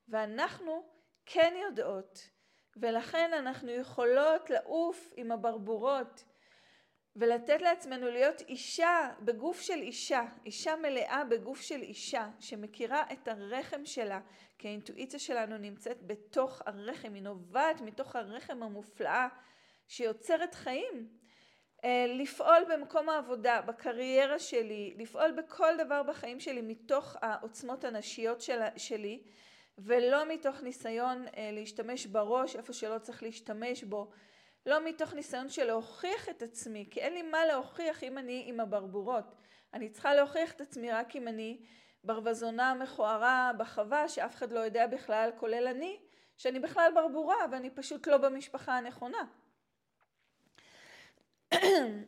ואנחנו 0.08 0.82
כן 1.26 1.54
יודעות, 1.62 2.30
ולכן 2.76 3.30
אנחנו 3.32 3.70
יכולות 3.70 4.50
לעוף 4.50 5.12
עם 5.16 5.32
הברבורות. 5.32 6.24
ולתת 7.16 7.62
לעצמנו 7.62 8.10
להיות 8.10 8.40
אישה 8.40 9.10
בגוף 9.20 9.60
של 9.60 9.74
אישה, 9.74 10.22
אישה 10.46 10.76
מלאה 10.76 11.24
בגוף 11.24 11.60
של 11.60 11.82
אישה, 11.82 12.28
שמכירה 12.40 13.02
את 13.12 13.28
הרחם 13.28 13.84
שלה, 13.84 14.20
כי 14.58 14.68
האינטואיציה 14.68 15.18
שלנו 15.18 15.58
נמצאת 15.58 16.06
בתוך 16.06 16.62
הרחם, 16.66 17.14
היא 17.14 17.22
נובעת 17.22 17.80
מתוך 17.80 18.16
הרחם 18.16 18.62
המופלאה 18.62 19.28
שיוצרת 19.88 20.54
חיים. 20.54 21.08
אה, 21.84 22.06
לפעול 22.08 22.64
במקום 22.72 23.08
העבודה, 23.08 23.60
בקריירה 23.60 24.38
שלי, 24.38 24.94
לפעול 24.98 25.32
בכל 25.32 25.72
דבר 25.84 26.02
בחיים 26.02 26.40
שלי 26.40 26.60
מתוך 26.62 27.16
העוצמות 27.22 27.84
הנשיות 27.84 28.42
שלי, 28.76 29.22
ולא 29.78 30.28
מתוך 30.28 30.62
ניסיון 30.62 31.26
אה, 31.36 31.50
להשתמש 31.52 32.06
בראש 32.06 32.56
איפה 32.56 32.72
שלא 32.72 32.98
צריך 32.98 33.22
להשתמש 33.22 33.84
בו. 33.84 34.10
לא 34.66 34.84
מתוך 34.84 35.14
ניסיון 35.14 35.48
של 35.48 35.64
להוכיח 35.64 36.28
את 36.28 36.42
עצמי, 36.42 36.88
כי 36.90 37.00
אין 37.00 37.12
לי 37.12 37.22
מה 37.22 37.46
להוכיח 37.46 38.02
אם 38.02 38.18
אני 38.18 38.44
עם 38.46 38.60
הברבורות. 38.60 39.34
אני 39.74 39.90
צריכה 39.90 40.14
להוכיח 40.14 40.52
את 40.52 40.60
עצמי 40.60 40.92
רק 40.92 41.16
אם 41.16 41.28
אני 41.28 41.60
ברווזונה 42.04 42.74
מכוערה 42.74 43.50
בחווה, 43.58 44.08
שאף 44.08 44.34
אחד 44.34 44.52
לא 44.52 44.60
יודע 44.60 44.86
בכלל, 44.86 45.30
כולל 45.36 45.68
אני, 45.68 46.00
שאני 46.36 46.60
בכלל 46.60 46.92
ברבורה 46.94 47.36
ואני 47.52 47.70
פשוט 47.70 48.06
לא 48.06 48.16
במשפחה 48.16 48.76
הנכונה. 48.76 49.24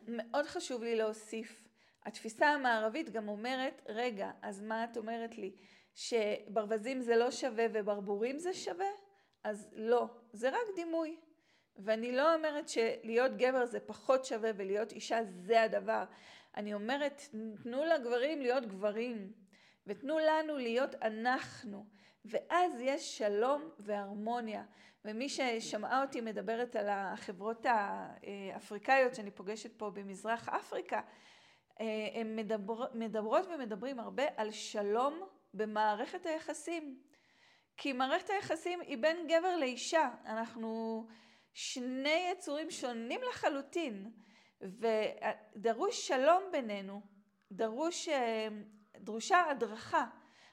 מאוד 0.07 0.45
חשוב 0.45 0.83
לי 0.83 0.95
להוסיף. 0.95 1.63
התפיסה 2.05 2.47
המערבית 2.47 3.09
גם 3.09 3.29
אומרת, 3.29 3.81
רגע, 3.89 4.31
אז 4.41 4.61
מה 4.61 4.83
את 4.83 4.97
אומרת 4.97 5.37
לי? 5.37 5.55
שברווזים 5.95 7.01
זה 7.01 7.15
לא 7.15 7.31
שווה 7.31 7.65
וברבורים 7.73 8.39
זה 8.39 8.53
שווה? 8.53 8.89
אז 9.43 9.69
לא, 9.73 10.07
זה 10.33 10.49
רק 10.49 10.75
דימוי. 10.75 11.17
ואני 11.79 12.11
לא 12.11 12.35
אומרת 12.35 12.69
שלהיות 12.69 13.37
גבר 13.37 13.65
זה 13.65 13.79
פחות 13.79 14.25
שווה 14.25 14.51
ולהיות 14.55 14.91
אישה 14.91 15.19
זה 15.23 15.61
הדבר. 15.61 16.03
אני 16.57 16.73
אומרת, 16.73 17.21
תנו 17.63 17.85
לגברים 17.85 18.41
להיות 18.41 18.65
גברים, 18.65 19.33
ותנו 19.87 20.19
לנו 20.19 20.57
להיות 20.57 20.95
אנחנו, 20.95 21.85
ואז 22.25 22.81
יש 22.81 23.17
שלום 23.17 23.69
והרמוניה. 23.79 24.63
ומי 25.05 25.29
ששמעה 25.29 26.01
אותי 26.01 26.21
מדברת 26.21 26.75
על 26.75 26.89
החברות 26.89 27.65
האפריקאיות 27.65 29.15
שאני 29.15 29.31
פוגשת 29.31 29.77
פה 29.77 29.89
במזרח 29.89 30.49
אפריקה, 30.49 31.01
הן 32.13 32.35
מדבר, 32.35 32.85
מדברות 32.93 33.45
ומדברים 33.45 33.99
הרבה 33.99 34.23
על 34.37 34.51
שלום 34.51 35.19
במערכת 35.53 36.25
היחסים. 36.25 36.99
כי 37.77 37.93
מערכת 37.93 38.29
היחסים 38.29 38.79
היא 38.81 38.97
בין 38.97 39.27
גבר 39.27 39.55
לאישה. 39.57 40.09
אנחנו 40.25 41.05
שני 41.53 42.29
יצורים 42.31 42.71
שונים 42.71 43.19
לחלוטין, 43.29 44.11
ודרוש 44.61 46.07
שלום 46.07 46.43
בינינו, 46.51 47.01
דרוש, 47.51 48.09
אה, 48.09 48.47
דרושה 48.97 49.43
הדרכה. 49.49 50.05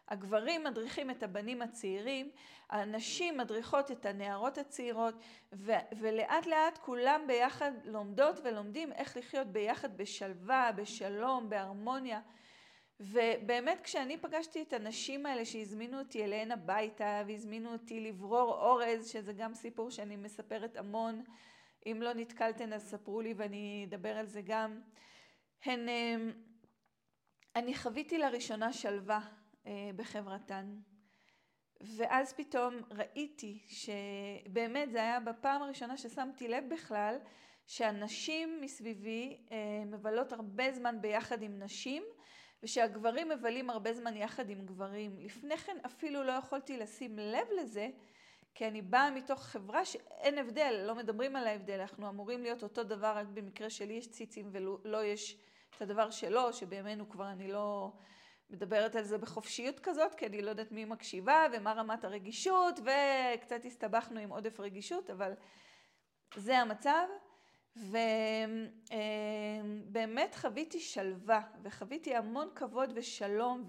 הגברים 0.09 0.65
מדריכים 0.65 1.11
את 1.11 1.23
הבנים 1.23 1.62
הצעירים, 1.62 2.31
הנשים 2.71 3.38
מדריכות 3.38 3.91
את 3.91 4.07
הנערות 4.07 4.59
הצעירות, 4.59 5.15
ו- 5.53 5.73
ולאט 5.99 6.47
לאט 6.47 6.79
כולם 6.79 7.26
ביחד 7.26 7.73
לומדות 7.85 8.41
ולומדים 8.45 8.93
איך 8.93 9.17
לחיות 9.17 9.47
ביחד 9.47 9.97
בשלווה, 9.97 10.73
בשלום, 10.76 11.49
בהרמוניה. 11.49 12.21
ובאמת 13.00 13.81
כשאני 13.81 14.17
פגשתי 14.17 14.62
את 14.62 14.73
הנשים 14.73 15.26
האלה 15.26 15.45
שהזמינו 15.45 15.99
אותי 15.99 16.25
אליהן 16.25 16.53
הביתה 16.53 17.23
והזמינו 17.26 17.73
אותי 17.73 18.00
לברור 18.00 18.53
אורז, 18.55 19.09
שזה 19.09 19.33
גם 19.33 19.55
סיפור 19.55 19.91
שאני 19.91 20.17
מספרת 20.17 20.76
המון, 20.76 21.25
אם 21.87 21.99
לא 22.03 22.12
נתקלתן 22.12 22.73
אז 22.73 22.91
ספרו 22.91 23.21
לי 23.21 23.35
ואני 23.37 23.87
אדבר 23.88 24.17
על 24.17 24.26
זה 24.26 24.41
גם. 24.45 24.81
הן, 25.65 25.88
אמ, 25.88 26.33
אני 27.57 27.75
חוויתי 27.75 28.19
לראשונה 28.19 28.73
שלווה 28.73 29.21
אה, 29.67 29.91
בחברתן. 29.97 30.76
ואז 31.81 32.33
פתאום 32.33 32.75
ראיתי 32.91 33.62
שבאמת 33.69 34.91
זה 34.91 34.99
היה 34.99 35.21
בפעם 35.21 35.62
הראשונה 35.62 35.97
ששמתי 35.97 36.49
לב 36.49 36.65
בכלל 36.69 37.17
שהנשים 37.67 38.61
מסביבי 38.61 39.47
אה, 39.53 39.85
מבלות 39.87 40.33
הרבה 40.33 40.73
זמן 40.73 41.00
ביחד 41.00 41.43
עם 41.43 41.59
נשים 41.59 42.03
ושהגברים 42.63 43.29
מבלים 43.29 43.71
הרבה 43.71 43.93
זמן 43.93 44.17
יחד 44.17 44.51
עם 44.51 44.67
גברים. 44.67 45.17
לפני 45.19 45.57
כן 45.57 45.77
אפילו 45.87 46.25
לא 46.25 46.33
יכולתי 46.33 46.77
לשים 46.77 47.19
לב 47.19 47.47
לזה 47.61 47.89
כי 48.55 48.69
אני 48.69 48.83
באה 48.83 49.11
מתוך 49.11 49.43
חברה 49.43 49.85
שאין 49.85 50.39
הבדל, 50.39 50.85
לא 50.87 50.95
מדברים 50.95 51.37
על 51.37 51.47
ההבדל, 51.47 51.81
אנחנו 51.81 52.09
אמורים 52.09 52.43
להיות 52.43 52.63
אותו 52.63 52.85
דבר 52.85 53.13
רק 53.17 53.27
במקרה 53.27 53.71
שלי 53.71 53.95
יש 53.95 54.11
ציצים 54.11 54.49
ולא 54.53 54.79
לא 54.85 55.05
יש 55.05 55.39
את 55.77 55.83
הדבר 55.83 56.11
שלו, 56.11 56.53
שבימינו 56.53 57.09
כבר 57.09 57.31
אני 57.31 57.49
לא 57.49 57.93
מדברת 58.51 58.97
על 58.97 59.05
זה 59.05 59.19
בחופשיות 59.19 59.81
כזאת, 59.81 60.15
כי 60.15 60.27
אני 60.27 60.43
לא 60.43 60.51
יודעת 60.51 60.73
מי 60.73 60.85
מקשיבה 60.85 61.47
ומה 61.53 61.73
רמת 61.73 62.05
הרגישות, 62.05 62.81
וקצת 62.81 63.65
הסתבכנו 63.65 64.21
עם 64.21 64.31
עודף 64.31 64.61
רגישות, 64.61 65.11
אבל 65.11 65.33
זה 66.37 66.59
המצב. 66.59 67.07
ובאמת 69.83 70.35
חוויתי 70.35 70.80
שלווה, 70.80 71.40
וחוויתי 71.62 72.14
המון 72.14 72.49
כבוד 72.54 72.92
ושלום 72.95 73.64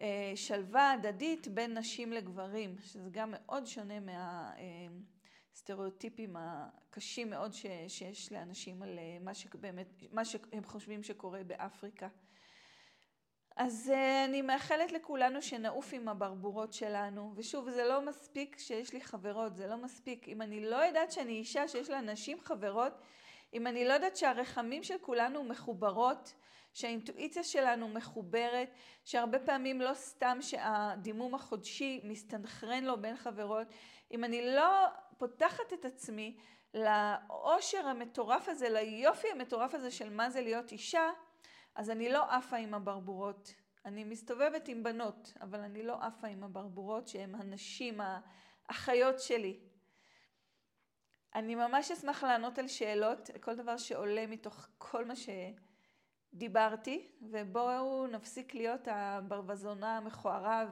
ושלווה 0.00 0.92
הדדית 0.92 1.48
בין 1.48 1.78
נשים 1.78 2.12
לגברים, 2.12 2.76
שזה 2.78 3.08
גם 3.10 3.30
מאוד 3.32 3.66
שונה 3.66 3.94
מהסטריאוטיפים 5.50 6.36
הקשים 6.38 7.30
מאוד 7.30 7.52
שיש 7.88 8.32
לאנשים 8.32 8.82
על 8.82 8.98
מה 10.12 10.24
שהם 10.24 10.64
חושבים 10.64 11.02
שקורה 11.02 11.44
באפריקה. 11.44 12.08
אז 13.56 13.92
uh, 13.94 14.24
אני 14.28 14.42
מאחלת 14.42 14.92
לכולנו 14.92 15.42
שנעוף 15.42 15.92
עם 15.92 16.08
הברבורות 16.08 16.72
שלנו, 16.72 17.32
ושוב, 17.36 17.70
זה 17.70 17.84
לא 17.84 18.02
מספיק 18.02 18.58
שיש 18.58 18.92
לי 18.92 19.00
חברות, 19.00 19.56
זה 19.56 19.66
לא 19.66 19.76
מספיק. 19.76 20.28
אם 20.28 20.42
אני 20.42 20.70
לא 20.70 20.76
יודעת 20.76 21.12
שאני 21.12 21.32
אישה 21.32 21.68
שיש 21.68 21.90
לה 21.90 22.00
נשים 22.00 22.40
חברות, 22.40 22.92
אם 23.54 23.66
אני 23.66 23.84
לא 23.84 23.92
יודעת 23.92 24.16
שהרחמים 24.16 24.82
של 24.82 24.98
כולנו 25.00 25.44
מחוברות, 25.44 26.34
שהאינטואיציה 26.72 27.44
שלנו 27.44 27.88
מחוברת, 27.88 28.74
שהרבה 29.04 29.38
פעמים 29.38 29.80
לא 29.80 29.94
סתם 29.94 30.38
שהדימום 30.40 31.34
החודשי 31.34 32.00
מסתנכרן 32.04 32.84
לו 32.84 33.00
בין 33.00 33.16
חברות, 33.16 33.66
אם 34.12 34.24
אני 34.24 34.54
לא 34.54 34.86
פותחת 35.18 35.72
את 35.72 35.84
עצמי 35.84 36.36
לאושר 36.74 37.86
המטורף 37.86 38.48
הזה, 38.48 38.68
ליופי 38.68 39.28
המטורף 39.32 39.74
הזה 39.74 39.90
של 39.90 40.10
מה 40.10 40.30
זה 40.30 40.40
להיות 40.40 40.72
אישה, 40.72 41.10
אז 41.74 41.90
אני 41.90 42.08
לא 42.08 42.30
עפה 42.30 42.56
עם 42.56 42.74
הברבורות. 42.74 43.54
אני 43.84 44.04
מסתובבת 44.04 44.68
עם 44.68 44.82
בנות, 44.82 45.32
אבל 45.40 45.60
אני 45.60 45.82
לא 45.82 46.02
עפה 46.02 46.26
עם 46.26 46.44
הברבורות 46.44 47.08
שהן 47.08 47.34
הנשים, 47.34 48.00
האחיות 48.68 49.20
שלי. 49.20 49.60
אני 51.34 51.54
ממש 51.54 51.90
אשמח 51.90 52.24
לענות 52.24 52.58
על 52.58 52.68
שאלות, 52.68 53.30
כל 53.40 53.56
דבר 53.56 53.76
שעולה 53.76 54.26
מתוך 54.26 54.68
כל 54.78 55.04
מה 55.04 55.14
שדיברתי, 56.32 57.12
ובואו 57.22 58.06
נפסיק 58.06 58.54
להיות 58.54 58.88
הברווזונה 58.90 59.96
המכוערה 59.96 60.64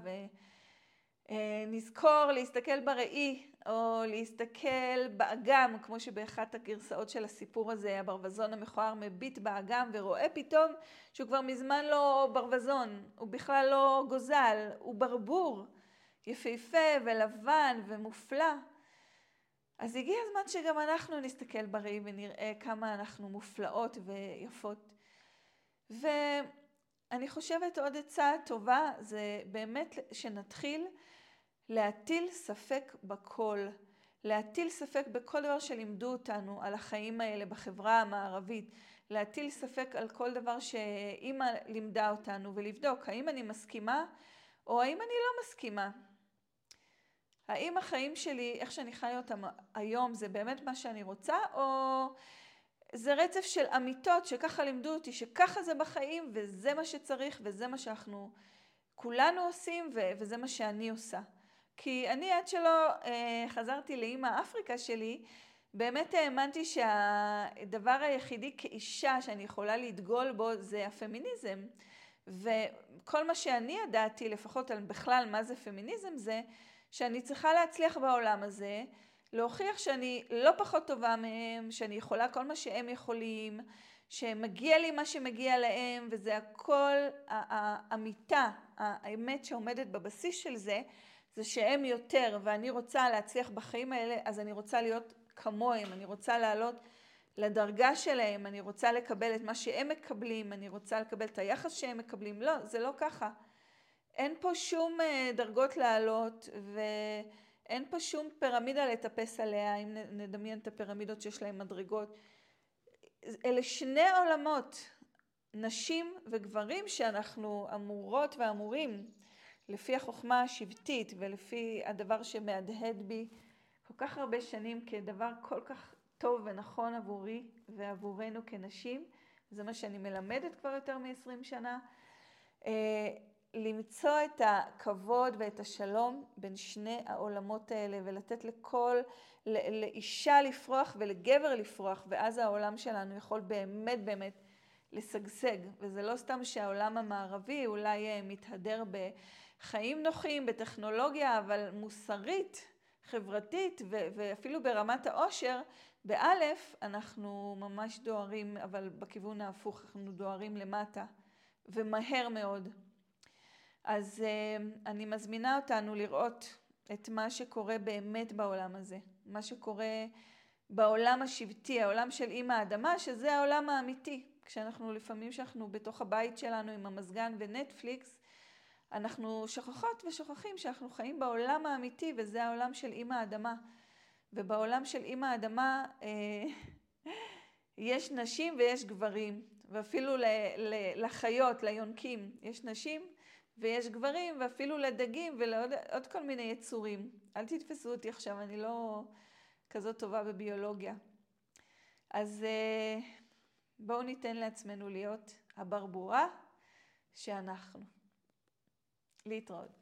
ונזכור 1.30 2.24
להסתכל 2.34 2.80
בראי 2.80 3.46
או 3.66 4.02
להסתכל 4.06 5.08
באגם, 5.16 5.76
כמו 5.82 6.00
שבאחת 6.00 6.54
הגרסאות 6.54 7.08
של 7.08 7.24
הסיפור 7.24 7.72
הזה, 7.72 8.00
הברווזון 8.00 8.52
המכוער 8.52 8.94
מביט 8.94 9.38
באגם 9.38 9.90
ורואה 9.92 10.28
פתאום 10.28 10.72
שהוא 11.12 11.26
כבר 11.26 11.40
מזמן 11.40 11.84
לא 11.84 12.30
ברווזון, 12.32 13.02
הוא 13.18 13.28
בכלל 13.28 13.66
לא 13.70 14.04
גוזל, 14.08 14.70
הוא 14.78 14.94
ברבור, 14.94 15.64
יפהפה 16.26 16.88
ולבן 17.04 17.80
ומופלא. 17.86 18.54
אז 19.78 19.96
הגיע 19.96 20.16
הזמן 20.28 20.48
שגם 20.48 20.78
אנחנו 20.78 21.20
נסתכל 21.20 21.66
בראי 21.66 22.00
ונראה 22.04 22.52
כמה 22.60 22.94
אנחנו 22.94 23.28
מופלאות 23.28 23.98
ויפות. 24.04 24.88
ואני 25.90 27.28
חושבת 27.28 27.78
עוד 27.78 27.96
עצה 27.96 28.32
טובה 28.46 28.92
זה 29.00 29.42
באמת 29.46 29.98
שנתחיל 30.12 30.86
להטיל 31.68 32.30
ספק 32.30 32.94
בכל, 33.04 33.68
להטיל 34.24 34.70
ספק 34.70 35.06
בכל 35.12 35.42
דבר 35.42 35.58
שלימדו 35.58 36.12
אותנו 36.12 36.62
על 36.62 36.74
החיים 36.74 37.20
האלה 37.20 37.46
בחברה 37.46 38.00
המערבית, 38.00 38.70
להטיל 39.10 39.50
ספק 39.50 39.94
על 39.96 40.08
כל 40.08 40.34
דבר 40.34 40.60
שאימא 40.60 41.44
לימדה 41.66 42.10
אותנו 42.10 42.54
ולבדוק 42.54 43.08
האם 43.08 43.28
אני 43.28 43.42
מסכימה 43.42 44.06
או 44.66 44.82
האם 44.82 44.96
אני 44.96 45.06
לא 45.06 45.42
מסכימה. 45.42 45.90
האם 47.48 47.78
החיים 47.78 48.16
שלי, 48.16 48.56
איך 48.60 48.72
שאני 48.72 48.92
חיה 48.92 49.18
אותם 49.18 49.42
היום, 49.74 50.14
זה 50.14 50.28
באמת 50.28 50.62
מה 50.62 50.74
שאני 50.74 51.02
רוצה, 51.02 51.36
או 51.54 52.06
זה 52.94 53.14
רצף 53.14 53.40
של 53.40 53.64
אמיתות 53.76 54.26
שככה 54.26 54.64
לימדו 54.64 54.94
אותי, 54.94 55.12
שככה 55.12 55.62
זה 55.62 55.74
בחיים 55.74 56.30
וזה 56.34 56.74
מה 56.74 56.84
שצריך 56.84 57.40
וזה 57.44 57.66
מה 57.66 57.78
שאנחנו 57.78 58.30
כולנו 58.94 59.40
עושים 59.40 59.90
וזה 60.18 60.36
מה 60.36 60.48
שאני 60.48 60.90
עושה. 60.90 61.20
כי 61.80 62.08
אני 62.08 62.32
עד 62.32 62.48
שלא 62.48 62.88
אה, 63.04 63.44
חזרתי 63.48 63.96
לאימא 63.96 64.40
אפריקה 64.40 64.78
שלי, 64.78 65.22
באמת 65.74 66.14
האמנתי 66.14 66.64
שהדבר 66.64 67.98
היחידי 68.00 68.54
כאישה 68.56 69.22
שאני 69.22 69.44
יכולה 69.44 69.76
לדגול 69.76 70.32
בו 70.32 70.56
זה 70.56 70.86
הפמיניזם. 70.86 71.58
וכל 72.26 73.26
מה 73.26 73.34
שאני 73.34 73.78
ידעתי, 73.84 74.28
לפחות 74.28 74.70
על 74.70 74.80
בכלל 74.80 75.28
מה 75.30 75.42
זה 75.42 75.56
פמיניזם, 75.56 76.16
זה 76.16 76.40
שאני 76.90 77.22
צריכה 77.22 77.52
להצליח 77.52 77.96
בעולם 77.96 78.42
הזה, 78.42 78.84
להוכיח 79.32 79.78
שאני 79.78 80.24
לא 80.30 80.50
פחות 80.58 80.86
טובה 80.86 81.16
מהם, 81.16 81.70
שאני 81.70 81.94
יכולה 81.94 82.28
כל 82.28 82.44
מה 82.44 82.56
שהם 82.56 82.88
יכולים, 82.88 83.60
שמגיע 84.08 84.78
לי 84.78 84.90
מה 84.90 85.04
שמגיע 85.04 85.58
להם, 85.58 86.08
וזה 86.10 86.36
הכל 86.36 86.96
האמיתה, 87.28 88.50
האמת 88.78 89.44
שעומדת 89.44 89.86
בבסיס 89.86 90.36
של 90.36 90.56
זה, 90.56 90.82
זה 91.38 91.44
שהם 91.44 91.84
יותר 91.84 92.38
ואני 92.42 92.70
רוצה 92.70 93.10
להצליח 93.10 93.50
בחיים 93.50 93.92
האלה, 93.92 94.16
אז 94.24 94.40
אני 94.40 94.52
רוצה 94.52 94.82
להיות 94.82 95.14
כמוהם, 95.36 95.92
אני 95.92 96.04
רוצה 96.04 96.38
לעלות 96.38 96.74
לדרגה 97.36 97.96
שלהם, 97.96 98.46
אני 98.46 98.60
רוצה 98.60 98.92
לקבל 98.92 99.34
את 99.34 99.42
מה 99.42 99.54
שהם 99.54 99.88
מקבלים, 99.88 100.52
אני 100.52 100.68
רוצה 100.68 101.00
לקבל 101.00 101.26
את 101.26 101.38
היחס 101.38 101.72
שהם 101.72 101.98
מקבלים. 101.98 102.42
לא, 102.42 102.66
זה 102.66 102.78
לא 102.78 102.92
ככה. 102.96 103.30
אין 104.16 104.34
פה 104.40 104.54
שום 104.54 105.00
אה, 105.00 105.30
דרגות 105.34 105.76
לעלות 105.76 106.48
ואין 106.74 107.84
פה 107.90 108.00
שום 108.00 108.28
פירמידה 108.38 108.86
לטפס 108.86 109.40
עליה, 109.40 109.76
אם 109.76 109.96
נדמיין 110.10 110.58
את 110.58 110.66
הפירמידות 110.66 111.22
שיש 111.22 111.42
להן 111.42 111.58
מדרגות. 111.58 112.14
אלה 113.44 113.62
שני 113.62 114.10
עולמות, 114.10 114.90
נשים 115.54 116.14
וגברים 116.26 116.88
שאנחנו 116.88 117.68
אמורות 117.74 118.36
ואמורים 118.38 119.18
לפי 119.68 119.96
החוכמה 119.96 120.42
השבטית 120.42 121.12
ולפי 121.18 121.82
הדבר 121.84 122.22
שמהדהד 122.22 123.02
בי 123.02 123.28
כל 123.88 123.94
כך 123.96 124.18
הרבה 124.18 124.40
שנים 124.40 124.84
כדבר 124.86 125.32
כל 125.42 125.60
כך 125.60 125.94
טוב 126.18 126.40
ונכון 126.44 126.94
עבורי 126.94 127.46
ועבורנו 127.68 128.40
כנשים, 128.46 129.04
זה 129.50 129.62
מה 129.62 129.74
שאני 129.74 129.98
מלמדת 129.98 130.54
כבר 130.54 130.70
יותר 130.70 130.98
מ-20 130.98 131.42
שנה, 131.42 131.78
אה, 132.66 133.08
למצוא 133.54 134.24
את 134.24 134.40
הכבוד 134.44 135.34
ואת 135.38 135.60
השלום 135.60 136.24
בין 136.36 136.56
שני 136.56 137.00
העולמות 137.06 137.70
האלה 137.70 138.00
ולתת 138.04 138.44
לכל, 138.44 138.96
לאישה 139.46 140.42
לפרוח 140.42 140.96
ולגבר 140.98 141.54
לפרוח, 141.54 142.04
ואז 142.08 142.38
העולם 142.38 142.78
שלנו 142.78 143.16
יכול 143.16 143.40
באמת 143.40 144.04
באמת 144.04 144.42
לשגשג. 144.92 145.58
וזה 145.78 146.02
לא 146.02 146.16
סתם 146.16 146.44
שהעולם 146.44 146.98
המערבי 146.98 147.66
אולי 147.66 148.06
אה, 148.06 148.20
מתהדר 148.22 148.84
ב... 148.90 149.08
חיים 149.60 150.02
נוחים, 150.02 150.46
בטכנולוגיה, 150.46 151.38
אבל 151.38 151.70
מוסרית, 151.72 152.66
חברתית 153.04 153.82
ו- 153.84 154.08
ואפילו 154.14 154.62
ברמת 154.62 155.06
העושר, 155.06 155.60
באלף 156.04 156.76
אנחנו 156.82 157.56
ממש 157.58 157.98
דוהרים, 157.98 158.56
אבל 158.56 158.88
בכיוון 158.88 159.40
ההפוך, 159.40 159.82
אנחנו 159.84 160.12
דוהרים 160.12 160.56
למטה, 160.56 161.04
ומהר 161.68 162.28
מאוד. 162.28 162.68
אז 163.84 164.24
uh, 164.24 164.62
אני 164.86 165.04
מזמינה 165.04 165.56
אותנו 165.56 165.94
לראות 165.94 166.56
את 166.92 167.08
מה 167.08 167.30
שקורה 167.30 167.78
באמת 167.78 168.32
בעולם 168.32 168.76
הזה, 168.76 168.98
מה 169.26 169.42
שקורה 169.42 170.04
בעולם 170.70 171.22
השבטי, 171.22 171.82
העולם 171.82 172.10
של 172.10 172.30
אימא 172.30 172.52
האדמה, 172.52 172.98
שזה 172.98 173.34
העולם 173.34 173.70
האמיתי. 173.70 174.26
כשאנחנו 174.44 174.92
לפעמים, 174.92 175.30
כשאנחנו 175.30 175.68
בתוך 175.68 176.00
הבית 176.00 176.38
שלנו 176.38 176.72
עם 176.72 176.86
המזגן 176.86 177.36
ונטפליקס, 177.38 178.16
אנחנו 178.92 179.48
שוכחות 179.48 180.04
ושוכחים 180.04 180.58
שאנחנו 180.58 180.90
חיים 180.90 181.18
בעולם 181.18 181.66
האמיתי 181.66 182.12
וזה 182.16 182.44
העולם 182.44 182.74
של 182.74 182.92
אימא 182.92 183.14
האדמה. 183.14 183.54
ובעולם 184.32 184.84
של 184.84 185.04
אימא 185.04 185.26
האדמה 185.26 185.86
אה, 186.02 186.44
יש 187.78 188.10
נשים 188.10 188.54
ויש 188.58 188.84
גברים, 188.84 189.42
ואפילו 189.68 190.12
לחיות, 190.96 191.62
ליונקים, 191.62 192.36
יש 192.42 192.64
נשים 192.64 193.02
ויש 193.58 193.88
גברים, 193.88 194.34
ואפילו 194.40 194.78
לדגים 194.78 195.36
ולעוד 195.38 196.06
כל 196.12 196.22
מיני 196.22 196.42
יצורים. 196.42 197.10
אל 197.36 197.46
תתפסו 197.46 197.92
אותי 197.92 198.08
עכשיו, 198.08 198.40
אני 198.40 198.56
לא 198.56 199.02
כזאת 199.70 199.98
טובה 199.98 200.24
בביולוגיה. 200.24 200.94
אז 202.10 202.44
אה, 202.44 202.98
בואו 203.78 204.02
ניתן 204.02 204.36
לעצמנו 204.36 204.88
להיות 204.88 205.38
הברבורה 205.56 206.28
שאנחנו. 207.14 207.97
להתראות. 209.28 209.77